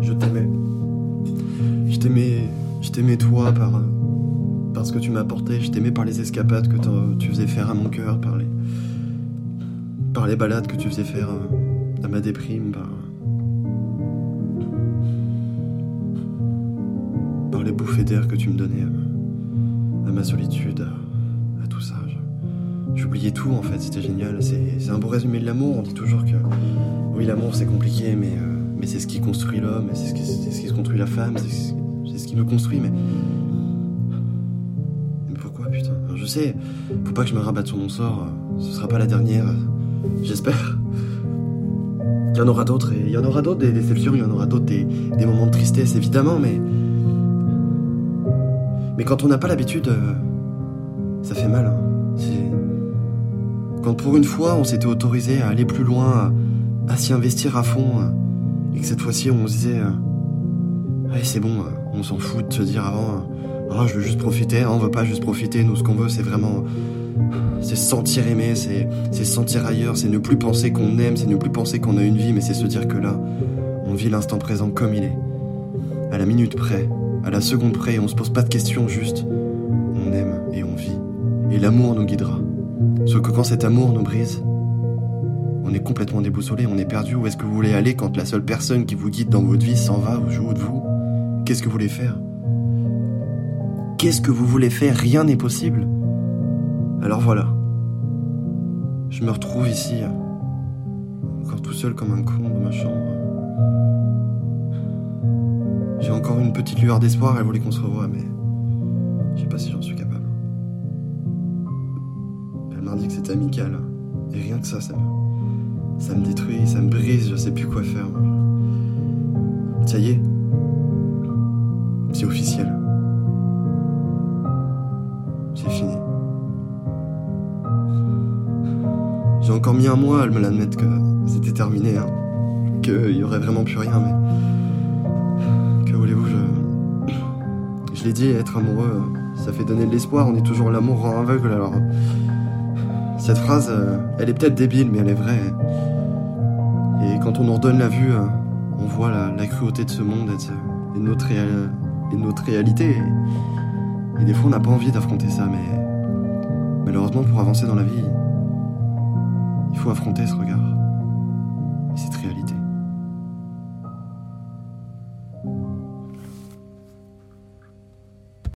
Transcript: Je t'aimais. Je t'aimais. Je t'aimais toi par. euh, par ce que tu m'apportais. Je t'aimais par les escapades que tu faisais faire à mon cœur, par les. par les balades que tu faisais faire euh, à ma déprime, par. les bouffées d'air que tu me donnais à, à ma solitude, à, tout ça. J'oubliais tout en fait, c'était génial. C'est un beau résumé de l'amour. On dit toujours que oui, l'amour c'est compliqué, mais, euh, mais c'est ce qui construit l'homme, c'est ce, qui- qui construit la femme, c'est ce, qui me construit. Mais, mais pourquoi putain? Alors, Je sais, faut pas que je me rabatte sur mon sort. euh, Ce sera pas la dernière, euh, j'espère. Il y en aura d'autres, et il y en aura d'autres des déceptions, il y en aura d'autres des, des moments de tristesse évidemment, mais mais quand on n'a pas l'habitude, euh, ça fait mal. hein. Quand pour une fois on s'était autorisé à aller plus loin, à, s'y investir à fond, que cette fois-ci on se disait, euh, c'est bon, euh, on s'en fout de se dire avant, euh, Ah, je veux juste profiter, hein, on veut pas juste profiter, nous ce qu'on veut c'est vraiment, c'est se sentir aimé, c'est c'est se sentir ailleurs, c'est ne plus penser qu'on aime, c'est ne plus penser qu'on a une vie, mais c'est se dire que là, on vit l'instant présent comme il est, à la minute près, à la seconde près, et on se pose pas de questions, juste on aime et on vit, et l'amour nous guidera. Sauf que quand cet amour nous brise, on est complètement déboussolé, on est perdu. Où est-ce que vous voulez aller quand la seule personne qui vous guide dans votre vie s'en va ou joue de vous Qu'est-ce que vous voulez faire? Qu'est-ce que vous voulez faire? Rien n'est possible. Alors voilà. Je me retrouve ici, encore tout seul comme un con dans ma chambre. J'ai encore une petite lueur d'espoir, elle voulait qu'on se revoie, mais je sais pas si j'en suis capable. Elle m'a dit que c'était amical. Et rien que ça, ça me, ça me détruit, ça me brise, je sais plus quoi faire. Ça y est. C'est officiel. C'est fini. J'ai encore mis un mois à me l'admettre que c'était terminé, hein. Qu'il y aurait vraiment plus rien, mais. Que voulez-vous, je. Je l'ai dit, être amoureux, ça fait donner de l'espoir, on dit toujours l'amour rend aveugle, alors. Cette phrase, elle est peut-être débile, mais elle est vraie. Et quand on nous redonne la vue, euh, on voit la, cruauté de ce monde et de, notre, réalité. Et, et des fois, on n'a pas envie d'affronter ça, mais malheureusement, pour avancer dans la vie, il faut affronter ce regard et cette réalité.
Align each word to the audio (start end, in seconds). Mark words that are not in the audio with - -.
Je 0.00 0.12
t'aimais. 0.12 0.48
Je 1.88 1.98
t'aimais. 1.98 2.48
Je 2.82 2.90
t'aimais 2.90 3.16
toi 3.16 3.52
par. 3.52 3.76
euh, 3.76 3.80
par 4.74 4.86
ce 4.86 4.92
que 4.92 4.98
tu 4.98 5.10
m'apportais. 5.10 5.60
Je 5.60 5.70
t'aimais 5.70 5.90
par 5.90 6.04
les 6.04 6.20
escapades 6.20 6.68
que 6.68 7.16
tu 7.16 7.28
faisais 7.28 7.46
faire 7.46 7.70
à 7.70 7.74
mon 7.74 7.88
cœur, 7.88 8.20
par 8.20 8.36
les. 8.36 8.46
par 10.14 10.26
les 10.26 10.36
balades 10.36 10.66
que 10.66 10.76
tu 10.76 10.88
faisais 10.88 11.04
faire 11.04 11.28
euh, 11.30 12.04
à 12.04 12.08
ma 12.08 12.20
déprime, 12.20 12.72
par. 12.72 12.88
les 17.64 17.72
bouffées 17.72 18.04
d'air 18.04 18.26
que 18.28 18.36
tu 18.36 18.48
me 18.48 18.54
donnais 18.56 18.82
à, 18.82 20.08
à 20.08 20.12
ma 20.12 20.24
solitude, 20.24 20.86
à, 21.62 21.66
tout 21.66 21.80
ça. 21.80 21.96
J'oubliais 22.94 23.30
tout 23.32 23.50
en 23.50 23.62
fait, 23.62 23.78
c'était 23.80 24.00
génial. 24.00 24.38
C'est 24.42 24.90
un 24.90 24.98
beau 24.98 25.08
résumé 25.08 25.38
de 25.38 25.44
l'amour. 25.44 25.76
On 25.78 25.82
dit 25.82 25.92
toujours 25.92 26.24
que 26.24 26.36
oui, 27.14 27.26
l'amour 27.26 27.54
c'est 27.54 27.66
compliqué, 27.66 28.16
mais, 28.16 28.32
euh, 28.38 28.57
mais 28.78 28.86
c'est 28.86 29.00
ce 29.00 29.06
qui 29.06 29.20
construit 29.20 29.60
l'homme, 29.60 29.86
c'est 29.94 30.08
ce, 30.08 30.14
qui- 30.14 30.62
qui 30.68 30.72
construit 30.74 30.98
la 30.98 31.06
femme, 31.06 31.34
c'est 31.38 32.18
ce, 32.18 32.26
qui 32.26 32.36
me 32.36 32.44
construit. 32.44 32.80
Mais, 32.80 32.90
mais 35.28 35.34
pourquoi 35.40 35.66
putain? 35.66 35.92
Alors, 36.06 36.16
Je 36.16 36.26
sais, 36.26 36.54
faut 37.04 37.12
pas 37.12 37.22
que 37.22 37.28
je 37.30 37.34
me 37.34 37.40
rabatte 37.40 37.66
sur 37.66 37.76
mon 37.76 37.88
sort. 37.88 38.26
euh, 38.28 38.60
Ce 38.60 38.72
sera 38.72 38.88
pas 38.88 38.98
la 38.98 39.06
dernière, 39.06 39.46
euh, 39.48 39.54
j'espère. 40.22 40.78
Il 42.34 42.38
y 42.38 42.40
en 42.40 42.48
aura 42.48 42.64
d'autres, 42.64 42.92
et 42.92 43.02
il 43.06 43.10
y 43.10 43.16
en 43.16 43.24
aura 43.24 43.42
d'autres 43.42 43.58
des 43.60 43.72
déceptions, 43.72 44.14
il 44.14 44.20
y 44.20 44.24
en 44.24 44.30
aura 44.30 44.46
d'autres 44.46 44.64
des, 44.66 44.84
des 44.84 45.26
moments 45.26 45.46
de 45.46 45.50
tristesse 45.50 45.96
évidemment, 45.96 46.38
mais 46.40 46.60
mais 48.96 49.04
quand 49.04 49.22
on 49.24 49.28
n'a 49.28 49.38
pas 49.38 49.48
l'habitude, 49.48 49.88
euh, 49.88 50.12
ça 51.22 51.34
fait 51.34 51.48
mal. 51.48 51.66
hein. 51.66 51.74
Quand 53.82 53.94
pour 53.94 54.16
une 54.16 54.24
fois 54.24 54.56
on 54.56 54.64
s'était 54.64 54.86
autorisé 54.86 55.40
à 55.40 55.48
aller 55.48 55.64
plus 55.64 55.84
loin, 55.84 56.32
à, 56.88 56.96
s'y 56.96 57.12
investir 57.12 57.56
à 57.56 57.62
fond, 57.62 58.12
que 58.78 58.86
cette 58.86 59.00
fois-ci 59.00 59.30
on 59.30 59.46
se 59.46 59.52
disait, 59.52 59.78
euh, 59.78 61.18
c'est 61.22 61.40
bon, 61.40 61.60
euh, 61.60 61.70
on 61.92 62.02
s'en 62.02 62.18
fout 62.18 62.48
de 62.48 62.52
se 62.52 62.62
dire 62.62 62.84
avant, 62.84 63.14
euh, 63.14 63.70
Ah, 63.70 63.86
je 63.86 63.94
veux 63.94 64.00
juste 64.00 64.18
profiter, 64.18 64.62
hein, 64.62 64.70
on 64.70 64.78
veut 64.78 64.90
pas 64.90 65.04
juste 65.04 65.22
profiter, 65.22 65.64
nous 65.64 65.76
ce 65.76 65.82
qu'on 65.82 65.94
veut 65.94 66.08
c'est 66.08 66.22
vraiment, 66.22 66.64
c'est 67.60 67.76
se 67.76 67.88
sentir 67.88 68.26
aimé, 68.26 68.54
c'est 68.54 68.88
c'est 69.12 69.24
se 69.24 69.32
sentir 69.32 69.66
ailleurs, 69.66 69.96
c'est 69.96 70.08
ne 70.08 70.18
plus 70.18 70.36
penser 70.36 70.72
qu'on 70.72 70.98
aime, 70.98 71.16
c'est 71.16 71.26
ne 71.26 71.36
plus 71.36 71.50
penser 71.50 71.78
qu'on 71.78 71.96
a 71.98 72.02
une 72.02 72.16
vie, 72.16 72.32
mais 72.32 72.40
c'est 72.40 72.54
se 72.54 72.66
dire 72.66 72.86
que 72.88 72.96
là, 72.96 73.18
on 73.84 73.94
vit 73.94 74.10
l'instant 74.10 74.38
présent 74.38 74.70
comme 74.70 74.94
il 74.94 75.04
est, 75.04 75.18
à 76.12 76.18
la 76.18 76.26
minute 76.26 76.56
près, 76.56 76.88
à 77.24 77.30
la 77.30 77.40
seconde 77.40 77.72
près, 77.72 77.94
et 77.94 77.98
on 77.98 78.08
se 78.08 78.14
pose 78.14 78.30
pas 78.30 78.42
de 78.42 78.48
questions, 78.48 78.88
juste 78.88 79.24
on 79.26 80.12
aime 80.12 80.40
et 80.52 80.62
on 80.62 80.74
vit, 80.74 80.98
et 81.50 81.58
l'amour 81.58 81.94
nous 81.94 82.04
guidera. 82.04 82.38
Sauf 83.06 83.22
que 83.22 83.30
quand 83.30 83.44
cet 83.44 83.64
amour 83.64 83.92
nous 83.92 84.02
brise, 84.02 84.42
on 85.68 85.74
est 85.74 85.82
complètement 85.82 86.22
déboussolé, 86.22 86.66
on 86.66 86.78
est 86.78 86.86
perdu. 86.86 87.14
Où 87.14 87.26
est-ce 87.26 87.36
que 87.36 87.44
vous 87.44 87.54
voulez 87.54 87.74
aller 87.74 87.94
quand 87.94 88.16
la 88.16 88.24
seule 88.24 88.44
personne 88.44 88.86
qui 88.86 88.94
vous 88.94 89.10
guide 89.10 89.28
dans 89.28 89.42
votre 89.42 89.64
vie 89.64 89.76
s'en 89.76 89.98
va 89.98 90.18
ou 90.18 90.30
joue 90.30 90.54
de 90.54 90.58
vous 90.58 90.82
Qu'est-ce 91.44 91.62
que 91.62 91.66
vous 91.66 91.72
voulez 91.72 91.88
faire? 91.88 92.18
Qu'est-ce 93.98 94.22
que 94.22 94.30
vous 94.30 94.46
voulez 94.46 94.70
faire? 94.70 94.96
Rien 94.96 95.24
n'est 95.24 95.36
possible. 95.36 95.86
Alors 97.02 97.20
voilà. 97.20 97.46
Je 99.10 99.22
me 99.24 99.30
retrouve 99.30 99.68
ici, 99.68 99.96
encore 101.44 101.60
tout 101.60 101.72
seul 101.72 101.94
comme 101.94 102.12
un 102.12 102.22
con 102.22 102.48
dans 102.48 102.60
ma 102.60 102.70
chambre. 102.70 102.96
J'ai 106.00 106.12
encore 106.12 106.38
une 106.38 106.52
petite 106.52 106.80
lueur 106.80 107.00
d'espoir, 107.00 107.36
elle 107.38 107.44
voulait 107.44 107.60
qu'on 107.60 107.72
se 107.72 107.80
revoie, 107.80 108.06
mais 108.08 108.24
je 109.34 109.42
sais 109.42 109.48
pas 109.48 109.58
si 109.58 109.70
j'en 109.70 109.82
suis 109.82 109.96
capable. 109.96 110.28
Elle 112.72 112.82
m'a 112.82 112.94
dit 112.96 113.06
que 113.06 113.12
c'était 113.12 113.32
amical. 113.32 113.78
Et 114.32 114.40
rien 114.40 114.58
que 114.58 114.66
ça, 114.66 114.80
ça 114.80 114.92
me, 114.94 115.27
ça 115.98 116.14
me 116.14 116.24
détruit, 116.24 116.66
ça 116.66 116.80
me 116.80 116.88
brise, 116.88 117.30
je 117.30 117.36
sais 117.36 117.50
plus 117.50 117.66
quoi 117.66 117.82
faire. 117.82 118.06
Ça 119.86 119.98
y 119.98 120.10
est. 120.10 120.20
C'est 122.12 122.24
officiel. 122.24 122.72
C'est 125.54 125.70
fini. 125.70 125.94
J'ai 129.40 129.52
encore 129.52 129.74
mis 129.74 129.86
un 129.88 129.96
mois 129.96 130.22
à 130.22 130.26
me 130.26 130.40
l'admettre 130.40 130.76
que 130.76 130.84
c'était 131.26 131.52
terminé, 131.52 131.96
hein. 131.96 132.06
Qu'il 132.82 133.16
y 133.16 133.24
aurait 133.24 133.38
vraiment 133.38 133.64
plus 133.64 133.78
rien, 133.78 133.98
mais. 133.98 135.90
Que 135.90 135.96
voulez-vous, 135.96 136.26
je. 136.26 137.94
Je 137.94 138.04
l'ai 138.04 138.12
dit, 138.12 138.28
être 138.28 138.56
amoureux, 138.56 139.02
ça 139.34 139.52
fait 139.52 139.64
donner 139.64 139.84
de 139.84 139.90
l'espoir, 139.90 140.28
on 140.28 140.32
dit 140.32 140.42
toujours 140.42 140.70
l'amour 140.70 141.00
rend 141.00 141.20
aveugle, 141.20 141.50
alors. 141.50 141.72
Cette 143.18 143.38
phrase, 143.38 143.72
elle 144.18 144.28
est 144.28 144.34
peut-être 144.34 144.54
débile, 144.54 144.90
mais 144.92 144.98
elle 144.98 145.08
est 145.08 145.14
vraie. 145.14 145.52
Et 147.02 147.18
quand 147.20 147.38
on 147.38 147.44
nous 147.44 147.54
redonne 147.54 147.78
la 147.78 147.88
vue, 147.88 148.12
euh, 148.12 148.26
on 148.78 148.86
voit 148.86 149.10
la, 149.10 149.46
cruauté 149.46 149.84
de 149.84 149.90
ce 149.90 150.02
monde 150.02 150.30
et 150.30 150.98
de, 150.98 151.00
notre, 151.00 151.26
réalité. 152.44 152.90
Et, 152.90 154.22
et 154.22 154.24
des 154.24 154.34
fois, 154.34 154.46
on 154.46 154.50
n'a 154.50 154.60
pas 154.60 154.70
envie 154.70 154.90
d'affronter 154.90 155.28
ça, 155.28 155.46
mais 155.46 155.78
malheureusement, 156.84 157.22
pour 157.22 157.38
avancer 157.40 157.66
dans 157.66 157.74
la 157.74 157.84
vie, 157.84 158.04
il 159.72 159.78
faut 159.78 159.90
affronter 159.90 160.26
ce 160.26 160.34
regard 160.34 160.58
et 161.94 161.98
cette 161.98 162.16
réalité. 162.16 162.47